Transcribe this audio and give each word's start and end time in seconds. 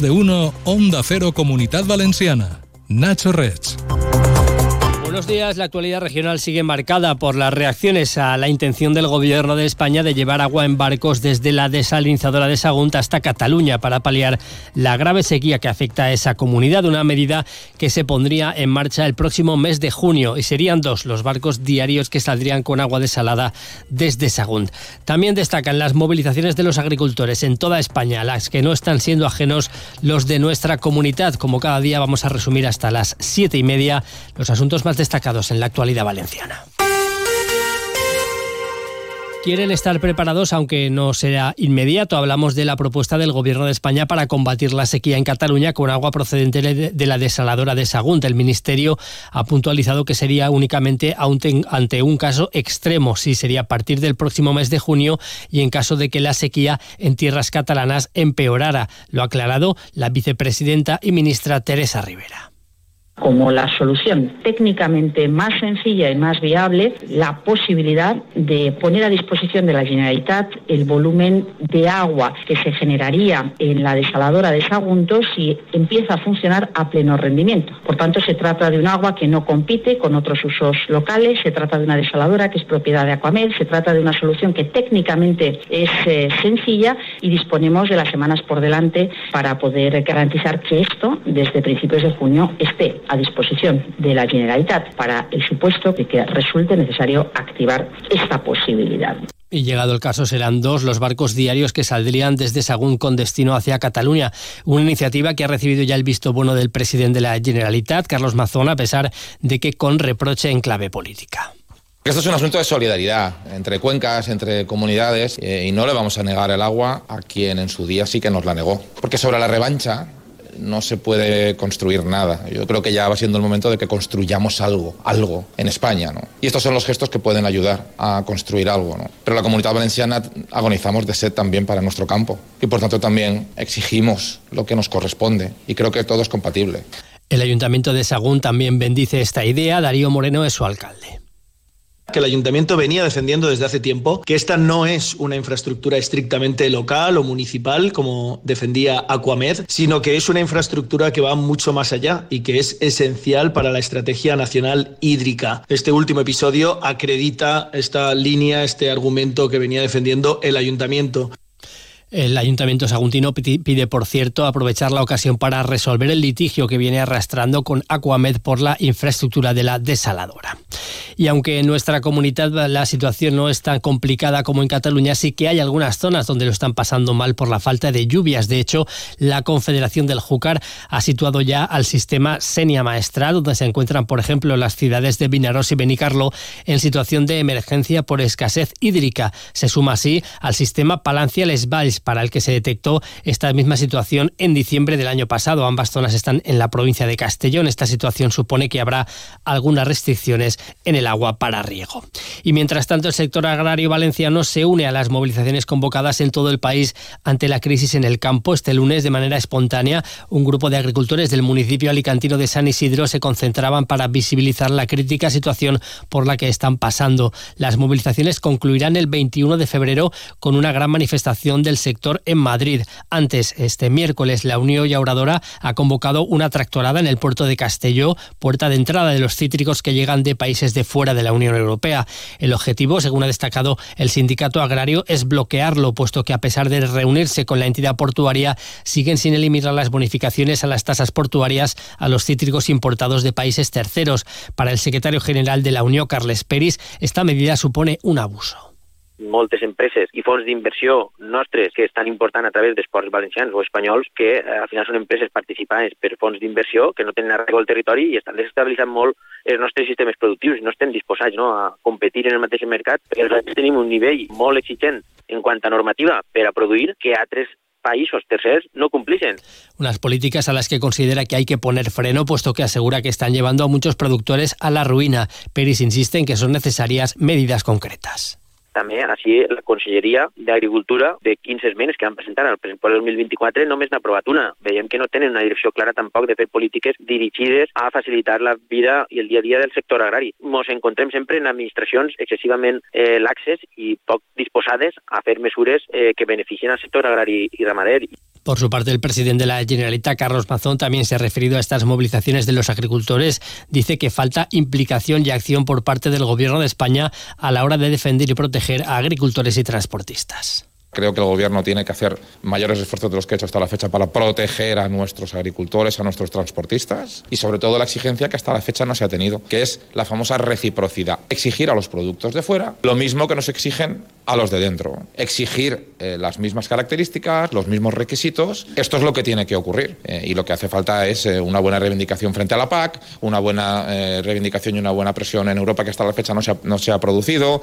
de 0.00 0.10
1, 0.10 0.54
Onda 0.64 1.02
Cero 1.02 1.32
Comunidad 1.32 1.84
Valenciana. 1.84 2.60
Nacho 2.88 3.32
Reds. 3.32 3.76
Buenos 5.20 5.34
días. 5.34 5.56
La 5.58 5.64
actualidad 5.64 6.00
regional 6.00 6.40
sigue 6.40 6.62
marcada 6.62 7.14
por 7.16 7.34
las 7.34 7.52
reacciones 7.52 8.16
a 8.16 8.38
la 8.38 8.48
intención 8.48 8.94
del 8.94 9.06
Gobierno 9.06 9.54
de 9.54 9.66
España 9.66 10.02
de 10.02 10.14
llevar 10.14 10.40
agua 10.40 10.64
en 10.64 10.78
barcos 10.78 11.20
desde 11.20 11.52
la 11.52 11.68
desalinizadora 11.68 12.48
de 12.48 12.56
Sagunta 12.56 12.98
hasta 12.98 13.20
Cataluña 13.20 13.76
para 13.76 14.00
paliar 14.00 14.38
la 14.74 14.96
grave 14.96 15.22
sequía 15.22 15.58
que 15.58 15.68
afecta 15.68 16.04
a 16.04 16.12
esa 16.12 16.36
comunidad. 16.36 16.86
Una 16.86 17.04
medida 17.04 17.44
que 17.76 17.90
se 17.90 18.02
pondría 18.02 18.50
en 18.56 18.70
marcha 18.70 19.04
el 19.04 19.12
próximo 19.12 19.58
mes 19.58 19.78
de 19.78 19.90
junio 19.90 20.38
y 20.38 20.42
serían 20.42 20.80
dos 20.80 21.04
los 21.04 21.22
barcos 21.22 21.64
diarios 21.64 22.08
que 22.08 22.20
saldrían 22.20 22.62
con 22.62 22.80
agua 22.80 22.98
desalada 22.98 23.52
desde 23.90 24.30
Sagunt. 24.30 24.70
También 25.04 25.34
destacan 25.34 25.78
las 25.78 25.92
movilizaciones 25.92 26.56
de 26.56 26.62
los 26.62 26.78
agricultores 26.78 27.42
en 27.42 27.58
toda 27.58 27.78
España, 27.78 28.24
las 28.24 28.48
que 28.48 28.62
no 28.62 28.72
están 28.72 29.00
siendo 29.00 29.26
ajenos 29.26 29.70
los 30.00 30.26
de 30.26 30.38
nuestra 30.38 30.78
comunidad. 30.78 31.34
Como 31.34 31.60
cada 31.60 31.82
día 31.82 32.00
vamos 32.00 32.24
a 32.24 32.30
resumir 32.30 32.66
hasta 32.66 32.90
las 32.90 33.16
siete 33.18 33.58
y 33.58 33.62
media 33.62 34.02
los 34.38 34.48
asuntos 34.48 34.86
más 34.86 34.96
destacados 34.96 35.09
en 35.50 35.60
la 35.60 35.66
actualidad 35.66 36.04
valenciana. 36.04 36.64
Quieren 39.42 39.70
estar 39.70 39.98
preparados, 40.00 40.52
aunque 40.52 40.90
no 40.90 41.14
será 41.14 41.54
inmediato. 41.56 42.18
Hablamos 42.18 42.54
de 42.54 42.66
la 42.66 42.76
propuesta 42.76 43.16
del 43.16 43.32
Gobierno 43.32 43.64
de 43.64 43.72
España 43.72 44.04
para 44.04 44.26
combatir 44.26 44.74
la 44.74 44.84
sequía 44.84 45.16
en 45.16 45.24
Cataluña 45.24 45.72
con 45.72 45.88
agua 45.88 46.10
procedente 46.10 46.60
de 46.60 47.06
la 47.06 47.16
desaladora 47.16 47.74
de 47.74 47.86
Sagunt. 47.86 48.22
El 48.24 48.34
Ministerio 48.34 48.98
ha 49.32 49.44
puntualizado 49.44 50.04
que 50.04 50.14
sería 50.14 50.50
únicamente 50.50 51.16
ante 51.16 52.02
un 52.02 52.18
caso 52.18 52.50
extremo, 52.52 53.16
sí 53.16 53.34
sería 53.34 53.62
a 53.62 53.68
partir 53.68 54.00
del 54.00 54.14
próximo 54.14 54.52
mes 54.52 54.68
de 54.68 54.78
junio 54.78 55.18
y 55.50 55.62
en 55.62 55.70
caso 55.70 55.96
de 55.96 56.10
que 56.10 56.20
la 56.20 56.34
sequía 56.34 56.78
en 56.98 57.16
tierras 57.16 57.50
catalanas 57.50 58.10
empeorara. 58.12 58.90
Lo 59.08 59.22
ha 59.22 59.24
aclarado 59.24 59.74
la 59.94 60.10
vicepresidenta 60.10 61.00
y 61.00 61.12
ministra 61.12 61.62
Teresa 61.62 62.02
Rivera 62.02 62.50
como 63.20 63.50
la 63.52 63.68
solución 63.78 64.32
técnicamente 64.42 65.28
más 65.28 65.50
sencilla 65.60 66.10
y 66.10 66.16
más 66.16 66.40
viable 66.40 66.94
la 67.08 67.44
posibilidad 67.44 68.16
de 68.34 68.72
poner 68.72 69.04
a 69.04 69.08
disposición 69.08 69.66
de 69.66 69.72
la 69.72 69.84
Generalitat 69.84 70.50
el 70.68 70.84
volumen 70.84 71.46
de 71.60 71.88
agua 71.88 72.34
que 72.46 72.56
se 72.56 72.72
generaría 72.72 73.52
en 73.58 73.82
la 73.82 73.94
desaladora 73.94 74.50
de 74.50 74.62
Sagunto 74.62 75.20
si 75.34 75.58
empieza 75.72 76.14
a 76.14 76.18
funcionar 76.18 76.70
a 76.74 76.90
pleno 76.90 77.16
rendimiento. 77.16 77.72
Por 77.84 77.96
tanto, 77.96 78.20
se 78.20 78.34
trata 78.34 78.70
de 78.70 78.78
un 78.78 78.86
agua 78.86 79.14
que 79.14 79.28
no 79.28 79.44
compite 79.44 79.98
con 79.98 80.14
otros 80.14 80.44
usos 80.44 80.76
locales, 80.88 81.40
se 81.42 81.50
trata 81.50 81.78
de 81.78 81.84
una 81.84 81.96
desaladora 81.96 82.50
que 82.50 82.58
es 82.58 82.64
propiedad 82.64 83.04
de 83.04 83.12
Aquamed, 83.12 83.52
se 83.56 83.64
trata 83.64 83.92
de 83.92 84.00
una 84.00 84.18
solución 84.18 84.52
que 84.52 84.64
técnicamente 84.64 85.60
es 85.68 85.90
eh, 86.06 86.28
sencilla 86.42 86.96
y 87.20 87.30
disponemos 87.30 87.88
de 87.88 87.96
las 87.96 88.10
semanas 88.10 88.40
por 88.42 88.60
delante 88.60 89.10
para 89.32 89.58
poder 89.58 90.02
garantizar 90.02 90.60
que 90.60 90.80
esto, 90.80 91.18
desde 91.24 91.62
principios 91.62 92.02
de 92.02 92.10
junio, 92.12 92.52
esté 92.58 93.00
a 93.08 93.16
disposición 93.16 93.84
de 93.98 94.14
la 94.14 94.26
Generalitat 94.26 94.94
para 94.94 95.28
el 95.30 95.42
supuesto 95.46 95.92
de 95.92 96.06
que 96.06 96.24
resulte 96.24 96.76
necesario 96.76 97.30
activar 97.34 97.88
esta 98.10 98.42
posibilidad. 98.42 99.16
Y 99.52 99.64
llegado 99.64 99.92
el 99.92 100.00
caso, 100.00 100.26
serán 100.26 100.60
dos 100.60 100.84
los 100.84 101.00
barcos 101.00 101.34
diarios 101.34 101.72
que 101.72 101.82
saldrían 101.82 102.36
desde 102.36 102.62
Sagún 102.62 102.98
con 102.98 103.16
destino 103.16 103.56
hacia 103.56 103.80
Cataluña. 103.80 104.32
Una 104.64 104.82
iniciativa 104.82 105.34
que 105.34 105.42
ha 105.42 105.48
recibido 105.48 105.82
ya 105.82 105.96
el 105.96 106.04
visto 106.04 106.32
bueno 106.32 106.54
del 106.54 106.70
presidente 106.70 107.16
de 107.18 107.22
la 107.22 107.40
Generalitat, 107.44 108.06
Carlos 108.06 108.36
Mazón, 108.36 108.68
a 108.68 108.76
pesar 108.76 109.10
de 109.40 109.58
que 109.58 109.72
con 109.72 109.98
reproche 109.98 110.50
en 110.50 110.60
clave 110.60 110.88
política. 110.88 111.52
Esto 112.02 112.20
es 112.20 112.26
un 112.26 112.32
asunto 112.32 112.56
de 112.56 112.64
solidaridad 112.64 113.34
entre 113.54 113.78
cuencas, 113.78 114.28
entre 114.28 114.64
comunidades, 114.64 115.36
eh, 115.42 115.66
y 115.68 115.72
no 115.72 115.86
le 115.86 115.92
vamos 115.92 116.16
a 116.16 116.22
negar 116.22 116.50
el 116.50 116.62
agua 116.62 117.02
a 117.06 117.18
quien 117.18 117.58
en 117.58 117.68
su 117.68 117.86
día 117.86 118.06
sí 118.06 118.22
que 118.22 118.30
nos 118.30 118.46
la 118.46 118.54
negó. 118.54 118.82
Porque 119.02 119.18
sobre 119.18 119.38
la 119.38 119.46
revancha, 119.46 120.08
no 120.58 120.80
se 120.80 120.96
puede 120.96 121.56
construir 121.56 122.04
nada. 122.04 122.48
Yo 122.50 122.66
creo 122.66 122.80
que 122.80 122.94
ya 122.94 123.06
va 123.06 123.16
siendo 123.16 123.36
el 123.36 123.42
momento 123.42 123.70
de 123.70 123.76
que 123.76 123.86
construyamos 123.86 124.62
algo, 124.62 124.96
algo 125.04 125.44
en 125.58 125.68
España. 125.68 126.10
Y 126.40 126.46
estos 126.46 126.62
son 126.62 126.72
los 126.72 126.86
gestos 126.86 127.10
que 127.10 127.18
pueden 127.18 127.44
ayudar 127.44 127.88
a 127.98 128.22
construir 128.26 128.70
algo. 128.70 128.96
Pero 129.22 129.34
la 129.36 129.42
comunidad 129.42 129.74
valenciana 129.74 130.22
agonizamos 130.50 131.06
de 131.06 131.12
sed 131.12 131.34
también 131.34 131.66
para 131.66 131.82
nuestro 131.82 132.06
campo 132.06 132.38
y 132.62 132.66
por 132.66 132.80
tanto 132.80 132.98
también 132.98 133.48
exigimos 133.56 134.40
lo 134.50 134.64
que 134.64 134.74
nos 134.74 134.88
corresponde 134.88 135.52
y 135.66 135.74
creo 135.74 135.90
que 135.90 136.02
todo 136.04 136.22
es 136.22 136.30
compatible. 136.30 136.82
El 137.28 137.42
Ayuntamiento 137.42 137.92
de 137.92 138.04
Sagún 138.04 138.40
también 138.40 138.78
bendice 138.78 139.20
esta 139.20 139.44
idea. 139.44 139.82
Darío 139.82 140.08
Moreno 140.08 140.46
es 140.46 140.54
su 140.54 140.64
alcalde 140.64 141.20
que 142.12 142.18
el 142.18 142.24
ayuntamiento 142.24 142.76
venía 142.76 143.04
defendiendo 143.04 143.48
desde 143.48 143.64
hace 143.64 143.80
tiempo, 143.80 144.22
que 144.22 144.34
esta 144.34 144.56
no 144.56 144.86
es 144.86 145.14
una 145.14 145.36
infraestructura 145.36 145.96
estrictamente 145.96 146.68
local 146.70 147.16
o 147.16 147.22
municipal, 147.22 147.92
como 147.92 148.40
defendía 148.44 149.04
Aquamed, 149.08 149.64
sino 149.68 150.02
que 150.02 150.16
es 150.16 150.28
una 150.28 150.40
infraestructura 150.40 151.12
que 151.12 151.20
va 151.20 151.34
mucho 151.34 151.72
más 151.72 151.92
allá 151.92 152.26
y 152.30 152.40
que 152.40 152.58
es 152.58 152.76
esencial 152.80 153.52
para 153.52 153.70
la 153.70 153.78
estrategia 153.78 154.36
nacional 154.36 154.96
hídrica. 155.00 155.62
Este 155.68 155.92
último 155.92 156.20
episodio 156.20 156.78
acredita 156.82 157.70
esta 157.72 158.14
línea, 158.14 158.64
este 158.64 158.90
argumento 158.90 159.48
que 159.48 159.58
venía 159.58 159.82
defendiendo 159.82 160.40
el 160.42 160.56
ayuntamiento. 160.56 161.30
El 162.10 162.36
Ayuntamiento 162.36 162.88
Saguntino 162.88 163.32
pide, 163.32 163.86
por 163.86 164.04
cierto, 164.04 164.44
aprovechar 164.44 164.90
la 164.90 165.00
ocasión 165.00 165.38
para 165.38 165.62
resolver 165.62 166.10
el 166.10 166.20
litigio 166.20 166.66
que 166.66 166.76
viene 166.76 166.98
arrastrando 166.98 167.62
con 167.62 167.84
Aquamed 167.88 168.38
por 168.38 168.60
la 168.60 168.76
infraestructura 168.80 169.54
de 169.54 169.62
la 169.62 169.78
desaladora. 169.78 170.58
Y 171.16 171.28
aunque 171.28 171.58
en 171.58 171.66
nuestra 171.66 172.00
comunidad 172.00 172.50
la 172.68 172.86
situación 172.86 173.36
no 173.36 173.48
es 173.48 173.62
tan 173.62 173.78
complicada 173.78 174.42
como 174.42 174.62
en 174.62 174.68
Cataluña, 174.68 175.14
sí 175.14 175.32
que 175.32 175.48
hay 175.48 175.60
algunas 175.60 175.98
zonas 175.98 176.26
donde 176.26 176.46
lo 176.46 176.50
están 176.50 176.72
pasando 176.72 177.14
mal 177.14 177.34
por 177.34 177.48
la 177.48 177.60
falta 177.60 177.92
de 177.92 178.06
lluvias. 178.06 178.48
De 178.48 178.58
hecho, 178.58 178.86
la 179.18 179.42
Confederación 179.42 180.06
del 180.06 180.18
Júcar 180.18 180.62
ha 180.88 181.00
situado 181.00 181.42
ya 181.42 181.64
al 181.64 181.84
sistema 181.84 182.40
Senia 182.40 182.82
Maestral, 182.82 183.34
donde 183.34 183.54
se 183.54 183.66
encuentran, 183.66 184.06
por 184.06 184.18
ejemplo, 184.18 184.56
las 184.56 184.76
ciudades 184.76 185.18
de 185.18 185.28
Vinaros 185.28 185.70
y 185.72 185.74
Benicarlo, 185.74 186.32
en 186.64 186.80
situación 186.80 187.26
de 187.26 187.38
emergencia 187.38 188.02
por 188.02 188.20
escasez 188.20 188.72
hídrica. 188.80 189.32
Se 189.52 189.68
suma 189.68 189.92
así 189.92 190.24
al 190.40 190.54
sistema 190.54 191.02
Palancia-Les 191.02 191.68
Valls, 191.68 191.99
para 192.00 192.22
el 192.22 192.30
que 192.30 192.40
se 192.40 192.52
detectó 192.52 193.02
esta 193.24 193.52
misma 193.52 193.76
situación 193.76 194.32
en 194.38 194.54
diciembre 194.54 194.96
del 194.96 195.08
año 195.08 195.26
pasado. 195.26 195.66
Ambas 195.66 195.90
zonas 195.90 196.14
están 196.14 196.42
en 196.44 196.58
la 196.58 196.68
provincia 196.68 197.06
de 197.06 197.16
Castellón. 197.16 197.66
Esta 197.66 197.86
situación 197.86 198.32
supone 198.32 198.68
que 198.68 198.80
habrá 198.80 199.06
algunas 199.44 199.86
restricciones 199.86 200.58
en 200.84 200.96
el 200.96 201.06
agua 201.06 201.38
para 201.38 201.62
riego. 201.62 202.04
Y 202.42 202.52
mientras 202.52 202.86
tanto, 202.86 203.08
el 203.08 203.14
sector 203.14 203.46
agrario 203.46 203.88
valenciano 203.88 204.44
se 204.44 204.64
une 204.64 204.86
a 204.86 204.92
las 204.92 205.10
movilizaciones 205.10 205.66
convocadas 205.66 206.20
en 206.20 206.30
todo 206.30 206.50
el 206.50 206.58
país 206.58 206.94
ante 207.24 207.48
la 207.48 207.60
crisis 207.60 207.94
en 207.94 208.04
el 208.04 208.18
campo. 208.18 208.54
Este 208.54 208.74
lunes, 208.74 209.02
de 209.02 209.10
manera 209.10 209.36
espontánea, 209.36 210.04
un 210.28 210.44
grupo 210.44 210.70
de 210.70 210.76
agricultores 210.76 211.30
del 211.30 211.42
municipio 211.42 211.90
alicantino 211.90 212.38
de 212.38 212.46
San 212.46 212.68
Isidro 212.68 213.06
se 213.06 213.20
concentraban 213.20 213.86
para 213.86 214.08
visibilizar 214.08 214.70
la 214.70 214.86
crítica 214.86 215.30
situación 215.30 215.80
por 216.08 216.26
la 216.26 216.36
que 216.36 216.48
están 216.48 216.78
pasando. 216.78 217.32
Las 217.56 217.76
movilizaciones 217.76 218.40
concluirán 218.40 218.96
el 218.96 219.06
21 219.06 219.56
de 219.56 219.66
febrero 219.66 220.12
con 220.38 220.54
una 220.54 220.72
gran 220.72 220.90
manifestación 220.90 221.62
del 221.62 221.76
sector 221.76 221.89
en 222.26 222.38
Madrid. 222.38 222.82
Antes, 223.10 223.54
este 223.56 223.90
miércoles, 223.90 224.44
la 224.44 224.58
Unión 224.58 224.86
Yauradora 224.86 225.42
ha 225.60 225.74
convocado 225.74 226.24
una 226.24 226.50
tractorada 226.50 226.98
en 226.98 227.06
el 227.06 227.16
puerto 227.16 227.44
de 227.44 227.56
Castelló, 227.56 228.16
puerta 228.38 228.68
de 228.68 228.76
entrada 228.76 229.10
de 229.10 229.20
los 229.20 229.36
cítricos 229.36 229.82
que 229.82 229.94
llegan 229.94 230.22
de 230.22 230.34
países 230.34 230.74
de 230.74 230.84
fuera 230.84 231.14
de 231.14 231.22
la 231.22 231.32
Unión 231.32 231.54
Europea. 231.54 232.06
El 232.38 232.52
objetivo, 232.52 233.00
según 233.00 233.22
ha 233.22 233.26
destacado 233.26 233.78
el 233.96 234.10
sindicato 234.10 234.60
agrario, 234.62 235.04
es 235.06 235.28
bloquearlo, 235.28 235.94
puesto 235.94 236.24
que 236.24 236.32
a 236.32 236.38
pesar 236.38 236.68
de 236.68 236.80
reunirse 236.80 237.46
con 237.46 237.60
la 237.60 237.66
entidad 237.66 237.96
portuaria, 237.96 238.56
siguen 238.84 239.18
sin 239.18 239.34
eliminar 239.34 239.74
las 239.74 239.90
bonificaciones 239.90 240.64
a 240.64 240.66
las 240.66 240.84
tasas 240.84 241.10
portuarias 241.10 241.76
a 241.98 242.08
los 242.08 242.24
cítricos 242.24 242.68
importados 242.68 243.22
de 243.22 243.32
países 243.32 243.70
terceros. 243.70 244.24
Para 244.54 244.70
el 244.70 244.78
secretario 244.78 245.20
general 245.20 245.62
de 245.62 245.72
la 245.72 245.82
Unión, 245.82 246.06
Carles 246.06 246.44
Peris, 246.44 246.78
esta 247.00 247.24
medida 247.24 247.56
supone 247.56 247.98
un 248.02 248.18
abuso. 248.18 248.69
Moltes 249.20 249.62
empreses 249.62 250.10
i 250.16 250.24
fons 250.26 250.44
d'inversió 250.46 251.10
nostres 251.18 251.74
que 251.76 251.84
estan 251.84 252.08
important 252.08 252.46
a 252.46 252.52
través 252.54 252.74
d'esports 252.76 253.12
valencians 253.12 253.54
o 253.54 253.62
espanyols 253.62 254.08
que 254.16 254.32
eh, 254.38 254.58
al 254.58 254.68
final 254.72 254.86
són 254.88 255.00
empreses 255.02 255.32
participades 255.32 255.94
per 256.00 256.16
fons 256.20 256.40
d'inversió 256.40 256.90
que 256.96 257.04
no 257.04 257.14
tenen 257.16 257.36
arreu 257.36 257.60
al 257.60 257.68
territori 257.68 258.10
i 258.10 258.20
estan 258.20 258.38
desestabilitzant 258.40 258.90
molt 258.90 259.16
els 259.44 259.60
nostres 259.60 259.88
sistemes 259.88 260.18
productius 260.20 260.58
i 260.58 260.64
no 260.64 260.72
estem 260.74 260.92
disposats 260.92 261.36
no, 261.36 261.52
a 261.52 261.76
competir 261.82 262.26
en 262.26 262.36
el 262.36 262.44
mateix 262.44 262.66
mercat 262.68 263.02
perquè 263.08 263.26
nosaltres 263.26 263.58
tenim 263.58 263.78
un 263.80 263.88
nivell 263.92 264.26
molt 264.36 264.60
exigent 264.60 265.02
en 265.30 265.42
quant 265.42 265.60
a 265.62 265.70
normativa 265.70 266.20
per 266.32 266.46
a 266.48 266.54
produir 266.56 266.94
que 266.98 267.14
altres 267.14 267.48
países 267.80 268.22
terceros 268.28 268.64
no 268.74 268.90
cumplisen. 268.90 269.36
Unas 269.78 269.98
políticas 269.98 270.48
a 270.48 270.52
las 270.52 270.68
que 270.68 270.80
considera 270.80 271.24
que 271.24 271.36
hay 271.36 271.44
que 271.44 271.58
poner 271.58 271.90
freno, 271.90 272.24
puesto 272.24 272.52
que 272.52 272.62
asegura 272.62 273.00
que 273.00 273.08
están 273.08 273.32
llevando 273.32 273.64
a 273.64 273.68
muchos 273.68 273.96
productores 273.96 274.54
a 274.60 274.70
la 274.70 274.84
ruïna. 274.84 275.28
Peris 275.54 275.80
insiste 275.80 276.18
en 276.18 276.26
que 276.26 276.36
son 276.36 276.52
necesarias 276.52 277.16
medidas 277.16 277.64
concretas. 277.64 278.38
També, 278.76 279.00
així, 279.02 279.40
la 279.50 279.62
Conselleria 279.66 280.28
d'Agricultura 280.36 281.14
de 281.26 281.34
15 281.36 281.70
esmenes 281.72 281.98
que 281.98 282.06
van 282.06 282.16
presentar 282.18 282.46
al 282.46 282.58
pressupost 282.58 282.94
del 282.94 283.04
2024 283.04 283.66
només 283.68 283.90
n'ha 283.90 283.98
aprovat 283.98 284.30
una. 284.30 284.46
Veiem 284.66 284.88
que 284.88 285.00
no 285.00 285.08
tenen 285.10 285.34
una 285.34 285.44
direcció 285.46 285.72
clara 285.72 285.96
tampoc 285.96 286.28
de 286.30 286.36
fer 286.38 286.46
polítiques 286.48 286.98
dirigides 287.12 287.74
a 287.74 287.90
facilitar 287.90 288.40
la 288.40 288.56
vida 288.70 289.04
i 289.10 289.20
el 289.20 289.28
dia 289.28 289.42
a 289.42 289.46
dia 289.46 289.60
del 289.62 289.74
sector 289.74 290.02
agrari. 290.06 290.32
Ens 290.40 290.72
encontrem 290.72 291.10
sempre 291.10 291.40
en 291.40 291.50
administracions 291.50 292.14
excessivament 292.18 292.80
eh, 292.92 293.18
laxes 293.18 293.64
i 293.76 293.96
poc 294.06 294.22
disposades 294.38 294.98
a 295.06 295.22
fer 295.26 295.38
mesures 295.40 295.86
eh, 295.92 296.12
que 296.16 296.28
beneficien 296.28 296.70
al 296.70 296.82
sector 296.82 297.06
agrari 297.06 297.48
i 297.50 297.66
ramader. 297.66 298.04
Por 298.50 298.58
su 298.58 298.68
parte, 298.68 298.90
el 298.90 298.98
presidente 298.98 299.44
de 299.44 299.46
la 299.46 299.64
Generalitat, 299.64 300.18
Carlos 300.18 300.50
Mazón, 300.50 300.76
también 300.76 301.04
se 301.04 301.14
ha 301.14 301.18
referido 301.18 301.56
a 301.56 301.60
estas 301.60 301.84
movilizaciones 301.84 302.46
de 302.46 302.52
los 302.52 302.68
agricultores. 302.68 303.40
Dice 303.68 303.96
que 303.96 304.10
falta 304.10 304.48
implicación 304.50 305.24
y 305.24 305.30
acción 305.30 305.64
por 305.64 305.84
parte 305.84 306.10
del 306.10 306.24
Gobierno 306.24 306.58
de 306.58 306.66
España 306.66 307.12
a 307.38 307.52
la 307.52 307.62
hora 307.62 307.78
de 307.78 307.90
defender 307.90 308.28
y 308.28 308.34
proteger 308.34 308.82
a 308.82 308.96
agricultores 308.96 309.56
y 309.56 309.62
transportistas. 309.62 310.69
Creo 310.92 311.14
que 311.14 311.20
el 311.20 311.26
gobierno 311.26 311.62
tiene 311.62 311.84
que 311.84 311.92
hacer 311.92 312.18
mayores 312.42 312.80
esfuerzos 312.80 313.10
de 313.10 313.16
los 313.16 313.26
que 313.26 313.34
ha 313.34 313.36
hecho 313.36 313.46
hasta 313.46 313.60
la 313.60 313.68
fecha 313.68 313.88
para 313.88 314.08
proteger 314.08 314.78
a 314.80 314.88
nuestros 314.88 315.34
agricultores, 315.34 316.00
a 316.00 316.02
nuestros 316.02 316.30
transportistas 316.32 317.24
y 317.30 317.36
sobre 317.36 317.60
todo 317.60 317.78
la 317.78 317.84
exigencia 317.84 318.28
que 318.28 318.36
hasta 318.36 318.52
la 318.52 318.60
fecha 318.60 318.84
no 318.84 318.94
se 318.96 319.04
ha 319.04 319.08
tenido, 319.08 319.40
que 319.48 319.62
es 319.62 319.80
la 319.94 320.04
famosa 320.04 320.36
reciprocidad. 320.36 321.20
Exigir 321.28 321.70
a 321.70 321.74
los 321.74 321.88
productos 321.88 322.34
de 322.34 322.42
fuera 322.42 322.74
lo 322.82 322.96
mismo 322.96 323.28
que 323.28 323.36
nos 323.36 323.48
exigen 323.48 324.04
a 324.26 324.34
los 324.34 324.50
de 324.50 324.58
dentro. 324.58 325.06
Exigir 325.14 325.94
eh, 326.00 326.16
las 326.18 326.40
mismas 326.40 326.68
características, 326.68 327.52
los 327.52 327.68
mismos 327.68 327.94
requisitos. 327.94 328.66
Esto 328.74 328.96
es 328.96 329.04
lo 329.04 329.12
que 329.12 329.22
tiene 329.22 329.46
que 329.46 329.54
ocurrir 329.54 329.98
eh, 330.02 330.24
y 330.26 330.34
lo 330.34 330.44
que 330.44 330.52
hace 330.52 330.68
falta 330.68 331.06
es 331.06 331.24
eh, 331.26 331.40
una 331.40 331.60
buena 331.60 331.78
reivindicación 331.78 332.34
frente 332.34 332.54
a 332.54 332.58
la 332.58 332.68
PAC, 332.68 333.00
una 333.20 333.38
buena 333.38 333.60
reivindicación 334.22 334.76
y 334.76 334.78
una 334.80 334.90
buena 334.90 335.14
presión 335.14 335.48
en 335.48 335.58
Europa 335.58 335.84
que 335.84 335.90
hasta 335.90 336.04
la 336.04 336.12
fecha 336.12 336.34
no 336.34 336.42
se 336.42 336.50
ha, 336.50 336.56
no 336.64 336.78
se 336.78 336.90
ha 336.90 336.98
producido. 336.98 337.62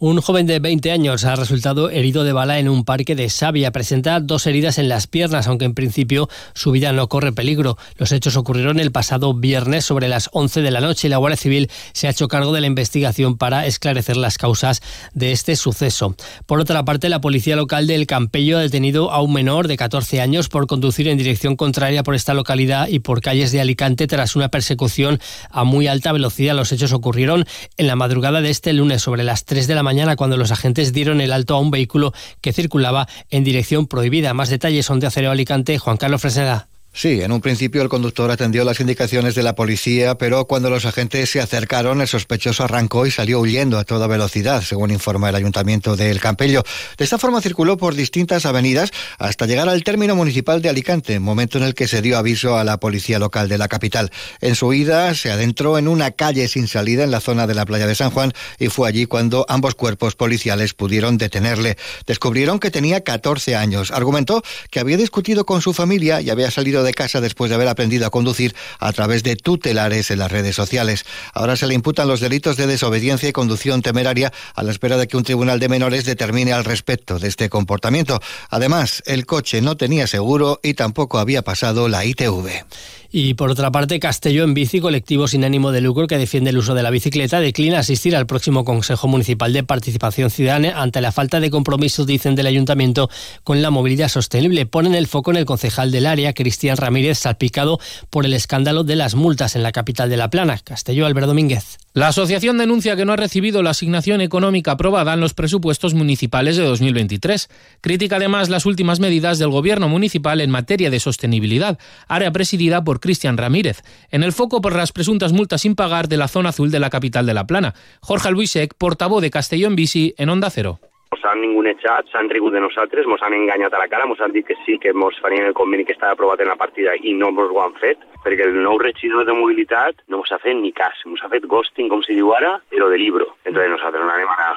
Un 0.00 0.20
joven 0.20 0.46
de 0.46 0.60
20 0.60 0.92
años 0.92 1.24
ha 1.24 1.34
resultado 1.34 1.90
herido 1.90 2.22
de 2.22 2.32
bala 2.32 2.60
en 2.60 2.68
un 2.68 2.84
parque 2.84 3.16
de 3.16 3.28
Sabia. 3.28 3.72
Presenta 3.72 4.20
dos 4.20 4.46
heridas 4.46 4.78
en 4.78 4.88
las 4.88 5.08
piernas, 5.08 5.48
aunque 5.48 5.64
en 5.64 5.74
principio 5.74 6.28
su 6.54 6.70
vida 6.70 6.92
no 6.92 7.08
corre 7.08 7.32
peligro. 7.32 7.76
Los 7.96 8.12
hechos 8.12 8.36
ocurrieron 8.36 8.78
el 8.78 8.92
pasado 8.92 9.34
viernes 9.34 9.84
sobre 9.84 10.06
las 10.06 10.30
11 10.32 10.62
de 10.62 10.70
la 10.70 10.80
noche 10.80 11.08
y 11.08 11.10
la 11.10 11.16
Guardia 11.16 11.36
Civil 11.36 11.68
se 11.94 12.06
ha 12.06 12.10
hecho 12.10 12.28
cargo 12.28 12.52
de 12.52 12.60
la 12.60 12.68
investigación 12.68 13.36
para 13.36 13.66
esclarecer 13.66 14.16
las 14.16 14.38
causas 14.38 14.82
de 15.14 15.32
este 15.32 15.56
suceso. 15.56 16.14
Por 16.46 16.60
otra 16.60 16.84
parte, 16.84 17.08
la 17.08 17.20
policía 17.20 17.56
local 17.56 17.88
del 17.88 18.06
Campello 18.06 18.58
ha 18.58 18.60
detenido 18.60 19.10
a 19.10 19.20
un 19.20 19.32
menor 19.32 19.66
de 19.66 19.76
14 19.76 20.20
años 20.20 20.48
por 20.48 20.68
conducir 20.68 21.08
en 21.08 21.18
dirección 21.18 21.56
contraria 21.56 22.04
por 22.04 22.14
esta 22.14 22.34
localidad 22.34 22.86
y 22.86 23.00
por 23.00 23.20
calles 23.20 23.50
de 23.50 23.60
Alicante 23.60 24.06
tras 24.06 24.36
una 24.36 24.48
persecución 24.48 25.18
a 25.50 25.64
muy 25.64 25.88
alta 25.88 26.12
velocidad. 26.12 26.54
Los 26.54 26.70
hechos 26.70 26.92
ocurrieron 26.92 27.46
en 27.76 27.88
la 27.88 27.96
madrugada 27.96 28.40
de 28.40 28.50
este 28.50 28.72
lunes 28.72 29.02
sobre 29.02 29.24
las 29.24 29.44
3 29.44 29.66
de 29.66 29.74
la 29.74 29.87
mañana 29.88 30.16
cuando 30.16 30.36
los 30.36 30.52
agentes 30.52 30.92
dieron 30.92 31.22
el 31.22 31.32
alto 31.32 31.54
a 31.54 31.60
un 31.60 31.70
vehículo 31.70 32.12
que 32.42 32.52
circulaba 32.52 33.08
en 33.30 33.42
dirección 33.42 33.86
prohibida. 33.86 34.34
Más 34.34 34.50
detalles 34.50 34.84
son 34.84 35.00
de 35.00 35.06
Acero 35.06 35.30
Alicante, 35.30 35.78
Juan 35.78 35.96
Carlos 35.96 36.20
Fresneda. 36.20 36.67
Sí, 36.92 37.20
en 37.22 37.30
un 37.30 37.40
principio 37.40 37.82
el 37.82 37.88
conductor 37.88 38.28
atendió 38.30 38.64
las 38.64 38.80
indicaciones 38.80 39.36
de 39.36 39.44
la 39.44 39.54
policía, 39.54 40.16
pero 40.16 40.46
cuando 40.46 40.68
los 40.68 40.84
agentes 40.84 41.30
se 41.30 41.40
acercaron, 41.40 42.00
el 42.00 42.08
sospechoso 42.08 42.64
arrancó 42.64 43.06
y 43.06 43.12
salió 43.12 43.38
huyendo 43.38 43.78
a 43.78 43.84
toda 43.84 44.08
velocidad, 44.08 44.62
según 44.62 44.90
informa 44.90 45.28
el 45.28 45.36
ayuntamiento 45.36 45.94
de 45.94 46.10
El 46.10 46.18
Campello. 46.18 46.64
De 46.96 47.04
esta 47.04 47.18
forma 47.18 47.40
circuló 47.40 47.76
por 47.76 47.94
distintas 47.94 48.46
avenidas 48.46 48.90
hasta 49.18 49.46
llegar 49.46 49.68
al 49.68 49.84
término 49.84 50.16
municipal 50.16 50.60
de 50.60 50.70
Alicante, 50.70 51.20
momento 51.20 51.58
en 51.58 51.64
el 51.64 51.74
que 51.74 51.86
se 51.86 52.02
dio 52.02 52.18
aviso 52.18 52.56
a 52.56 52.64
la 52.64 52.80
policía 52.80 53.20
local 53.20 53.48
de 53.48 53.58
la 53.58 53.68
capital. 53.68 54.10
En 54.40 54.56
su 54.56 54.72
ida 54.72 55.14
se 55.14 55.30
adentró 55.30 55.78
en 55.78 55.86
una 55.86 56.10
calle 56.10 56.48
sin 56.48 56.66
salida 56.66 57.04
en 57.04 57.12
la 57.12 57.20
zona 57.20 57.46
de 57.46 57.54
la 57.54 57.64
playa 57.64 57.86
de 57.86 57.94
San 57.94 58.10
Juan 58.10 58.32
y 58.58 58.68
fue 58.70 58.88
allí 58.88 59.06
cuando 59.06 59.46
ambos 59.48 59.76
cuerpos 59.76 60.16
policiales 60.16 60.74
pudieron 60.74 61.16
detenerle. 61.16 61.76
Descubrieron 62.06 62.58
que 62.58 62.72
tenía 62.72 63.04
14 63.04 63.54
años. 63.54 63.92
Argumentó 63.92 64.42
que 64.70 64.80
había 64.80 64.96
discutido 64.96 65.46
con 65.46 65.62
su 65.62 65.72
familia 65.72 66.20
y 66.20 66.30
había 66.30 66.50
salido 66.50 66.77
de 66.82 66.94
casa 66.94 67.20
después 67.20 67.48
de 67.48 67.54
haber 67.54 67.68
aprendido 67.68 68.06
a 68.06 68.10
conducir 68.10 68.54
a 68.78 68.92
través 68.92 69.22
de 69.22 69.36
tutelares 69.36 70.10
en 70.10 70.18
las 70.18 70.30
redes 70.30 70.56
sociales. 70.56 71.04
Ahora 71.34 71.56
se 71.56 71.66
le 71.66 71.74
imputan 71.74 72.08
los 72.08 72.20
delitos 72.20 72.56
de 72.56 72.66
desobediencia 72.66 73.28
y 73.28 73.32
conducción 73.32 73.82
temeraria 73.82 74.32
a 74.54 74.62
la 74.62 74.70
espera 74.70 74.96
de 74.96 75.08
que 75.08 75.16
un 75.16 75.24
tribunal 75.24 75.60
de 75.60 75.68
menores 75.68 76.04
determine 76.04 76.52
al 76.52 76.64
respecto 76.64 77.18
de 77.18 77.28
este 77.28 77.48
comportamiento. 77.48 78.20
Además, 78.50 79.02
el 79.06 79.26
coche 79.26 79.60
no 79.60 79.76
tenía 79.76 80.06
seguro 80.06 80.60
y 80.62 80.74
tampoco 80.74 81.18
había 81.18 81.42
pasado 81.42 81.88
la 81.88 82.04
ITV. 82.04 82.64
Y 83.10 83.34
por 83.34 83.50
otra 83.50 83.70
parte, 83.72 84.00
Castelló 84.00 84.44
en 84.44 84.52
Bici, 84.52 84.80
colectivo 84.80 85.28
sin 85.28 85.44
ánimo 85.44 85.72
de 85.72 85.80
lucro 85.80 86.06
que 86.06 86.18
defiende 86.18 86.50
el 86.50 86.58
uso 86.58 86.74
de 86.74 86.82
la 86.82 86.90
bicicleta, 86.90 87.40
declina 87.40 87.78
asistir 87.78 88.14
al 88.14 88.26
próximo 88.26 88.64
Consejo 88.64 89.08
Municipal 89.08 89.52
de 89.54 89.62
Participación 89.62 90.30
Ciudadana 90.30 90.82
ante 90.82 91.00
la 91.00 91.10
falta 91.10 91.40
de 91.40 91.48
compromiso, 91.48 92.04
dicen 92.04 92.34
del 92.34 92.46
Ayuntamiento, 92.46 93.08
con 93.44 93.62
la 93.62 93.70
movilidad 93.70 94.08
sostenible. 94.08 94.66
Ponen 94.66 94.94
el 94.94 95.06
foco 95.06 95.30
en 95.30 95.38
el 95.38 95.46
concejal 95.46 95.90
del 95.90 96.04
área, 96.04 96.34
Cristian 96.34 96.76
Ramírez, 96.76 97.18
salpicado 97.18 97.80
por 98.10 98.26
el 98.26 98.34
escándalo 98.34 98.84
de 98.84 98.96
las 98.96 99.14
multas 99.14 99.56
en 99.56 99.62
la 99.62 99.72
capital 99.72 100.10
de 100.10 100.18
La 100.18 100.28
Plana. 100.28 100.58
Castelló, 100.58 101.06
Albert 101.06 101.28
Domínguez. 101.28 101.78
La 101.98 102.06
asociación 102.06 102.58
denuncia 102.58 102.94
que 102.94 103.04
no 103.04 103.12
ha 103.12 103.16
recibido 103.16 103.60
la 103.60 103.70
asignación 103.70 104.20
económica 104.20 104.70
aprobada 104.70 105.14
en 105.14 105.20
los 105.20 105.34
presupuestos 105.34 105.94
municipales 105.94 106.56
de 106.56 106.62
2023. 106.62 107.48
Critica 107.80 108.14
además 108.14 108.48
las 108.48 108.66
últimas 108.66 109.00
medidas 109.00 109.40
del 109.40 109.48
gobierno 109.48 109.88
municipal 109.88 110.40
en 110.40 110.48
materia 110.48 110.90
de 110.90 111.00
sostenibilidad, 111.00 111.76
área 112.06 112.30
presidida 112.30 112.84
por 112.84 113.00
Cristian 113.00 113.36
Ramírez, 113.36 113.82
en 114.12 114.22
el 114.22 114.32
foco 114.32 114.60
por 114.60 114.76
las 114.76 114.92
presuntas 114.92 115.32
multas 115.32 115.62
sin 115.62 115.74
pagar 115.74 116.06
de 116.06 116.18
la 116.18 116.28
zona 116.28 116.50
azul 116.50 116.70
de 116.70 116.78
la 116.78 116.88
capital 116.88 117.26
de 117.26 117.34
La 117.34 117.48
Plana. 117.48 117.74
Jorge 118.00 118.30
Luisec, 118.30 118.74
portavoz 118.78 119.20
de 119.20 119.30
Castellón 119.30 119.74
Bici 119.74 120.14
en 120.18 120.28
Onda 120.28 120.50
Cero. 120.50 120.78
Ens 121.16 121.24
han 121.24 121.40
ningunejat, 121.40 122.10
s'han 122.12 122.28
rigut 122.28 122.52
de 122.52 122.60
nosaltres, 122.60 123.06
ens 123.08 123.22
han 123.24 123.34
enganyat 123.34 123.72
a 123.74 123.80
la 123.80 123.88
cara, 123.88 124.04
ens 124.04 124.20
han 124.20 124.34
dit 124.34 124.46
que 124.46 124.56
sí, 124.66 124.76
que 124.82 124.92
ens 124.92 125.20
farien 125.24 125.48
el 125.48 125.56
conveni 125.56 125.86
que 125.88 125.96
estava 125.96 126.12
aprovat 126.12 126.42
en 126.44 126.52
la 126.52 126.58
partida 126.60 126.92
i 127.00 127.14
no 127.16 127.30
ens 127.32 127.40
ho 127.54 127.62
han 127.62 127.74
fet, 127.80 128.02
perquè 128.24 128.44
el 128.44 128.58
nou 128.62 128.78
regidor 128.82 129.24
de 129.24 129.36
mobilitat 129.36 130.02
no 130.12 130.20
ens 130.22 130.32
ha 130.32 130.40
fet 130.42 130.58
ni 130.58 130.72
cas, 130.76 131.00
ens 131.08 131.22
ha 131.24 131.30
fet 131.32 131.46
ghosting, 131.48 131.88
com 131.88 132.04
si 132.04 132.18
diu 132.18 132.32
ara, 132.36 132.58
però 132.70 132.90
de 132.92 132.98
libro. 133.00 133.30
Entonces 133.44 133.72
nosaltres 133.72 134.04
no 134.04 134.12
anem 134.12 134.28
a 134.28 134.50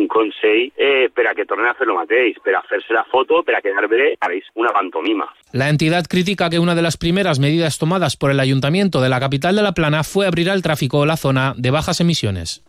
un 0.00 0.08
consell 0.08 0.70
eh, 0.76 1.08
per 1.14 1.28
a 1.28 1.34
que 1.36 1.46
tornen 1.46 1.68
a 1.68 1.76
fer 1.78 1.88
el 1.88 1.96
mateix, 1.98 2.40
per 2.44 2.56
a 2.56 2.64
fer-se 2.68 2.96
la 2.96 3.04
foto, 3.12 3.42
per 3.44 3.58
a 3.58 3.62
quedar 3.62 3.88
bé, 3.88 4.14
una 4.54 4.72
pantomima. 4.72 5.28
La 5.52 5.68
entidad 5.68 6.04
critica 6.08 6.50
que 6.50 6.58
una 6.58 6.74
de 6.74 6.82
las 6.82 6.96
primeras 6.96 7.38
medidas 7.38 7.78
tomadas 7.78 8.16
por 8.16 8.30
el 8.30 8.40
Ayuntamiento 8.40 9.00
de 9.00 9.08
la 9.08 9.20
capital 9.20 9.56
de 9.56 9.62
La 9.62 9.72
Plana 9.72 10.04
fue 10.04 10.26
abrir 10.26 10.50
al 10.50 10.62
tráfico 10.62 11.06
la 11.06 11.16
zona 11.16 11.54
de 11.56 11.70
bajas 11.70 12.00
emisiones. 12.00 12.67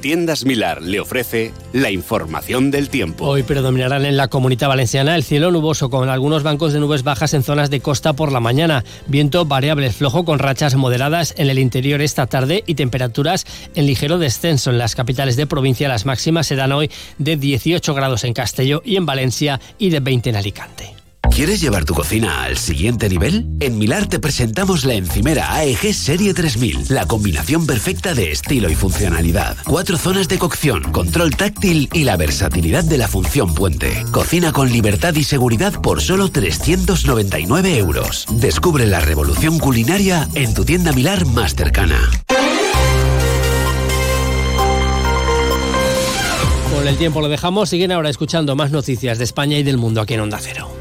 Tiendas 0.00 0.44
Milar 0.44 0.82
le 0.82 1.00
ofrece 1.00 1.52
la 1.72 1.90
información 1.90 2.70
del 2.70 2.88
tiempo. 2.88 3.26
Hoy 3.26 3.42
predominarán 3.42 4.04
en 4.04 4.16
la 4.16 4.28
comunidad 4.28 4.68
valenciana 4.68 5.14
el 5.14 5.24
cielo 5.24 5.50
nuboso 5.50 5.90
con 5.90 6.08
algunos 6.08 6.42
bancos 6.42 6.72
de 6.72 6.80
nubes 6.80 7.02
bajas 7.02 7.34
en 7.34 7.42
zonas 7.42 7.70
de 7.70 7.80
costa 7.80 8.14
por 8.14 8.32
la 8.32 8.40
mañana, 8.40 8.84
viento 9.06 9.44
variable 9.44 9.90
flojo 9.92 10.24
con 10.24 10.38
rachas 10.38 10.74
moderadas 10.74 11.34
en 11.36 11.50
el 11.50 11.58
interior 11.58 12.00
esta 12.00 12.26
tarde 12.26 12.64
y 12.66 12.74
temperaturas 12.74 13.46
en 13.74 13.86
ligero 13.86 14.18
descenso 14.18 14.70
en 14.70 14.78
las 14.78 14.94
capitales 14.94 15.36
de 15.36 15.46
provincia. 15.46 15.88
Las 15.88 16.06
máximas 16.06 16.46
serán 16.46 16.72
hoy 16.72 16.90
de 17.18 17.36
18 17.36 17.94
grados 17.94 18.24
en 18.24 18.32
Castelló 18.32 18.82
y 18.84 18.96
en 18.96 19.06
Valencia 19.06 19.60
y 19.78 19.90
de 19.90 20.00
20 20.00 20.30
en 20.30 20.36
Alicante. 20.36 20.99
¿Quieres 21.34 21.60
llevar 21.60 21.84
tu 21.84 21.94
cocina 21.94 22.42
al 22.42 22.58
siguiente 22.58 23.08
nivel? 23.08 23.46
En 23.60 23.78
Milar 23.78 24.06
te 24.06 24.18
presentamos 24.18 24.84
la 24.84 24.94
encimera 24.94 25.54
AEG 25.54 25.94
Serie 25.94 26.34
3000, 26.34 26.86
la 26.88 27.06
combinación 27.06 27.66
perfecta 27.66 28.14
de 28.14 28.32
estilo 28.32 28.68
y 28.68 28.74
funcionalidad. 28.74 29.56
Cuatro 29.64 29.96
zonas 29.96 30.28
de 30.28 30.38
cocción, 30.38 30.82
control 30.92 31.34
táctil 31.36 31.88
y 31.92 32.04
la 32.04 32.16
versatilidad 32.16 32.84
de 32.84 32.98
la 32.98 33.08
función 33.08 33.54
puente. 33.54 34.04
Cocina 34.10 34.52
con 34.52 34.70
libertad 34.70 35.14
y 35.14 35.24
seguridad 35.24 35.80
por 35.80 36.02
solo 36.02 36.30
399 36.30 37.78
euros. 37.78 38.26
Descubre 38.32 38.86
la 38.86 39.00
revolución 39.00 39.58
culinaria 39.58 40.28
en 40.34 40.52
tu 40.52 40.64
tienda 40.64 40.92
Milar 40.92 41.24
más 41.26 41.54
cercana. 41.54 42.10
Con 46.74 46.88
el 46.88 46.96
tiempo 46.96 47.20
lo 47.20 47.28
dejamos, 47.28 47.68
siguen 47.68 47.92
ahora 47.92 48.10
escuchando 48.10 48.56
más 48.56 48.70
noticias 48.72 49.18
de 49.18 49.24
España 49.24 49.58
y 49.58 49.62
del 49.62 49.76
mundo 49.76 50.00
aquí 50.00 50.14
en 50.14 50.20
Onda 50.20 50.38
Cero. 50.40 50.79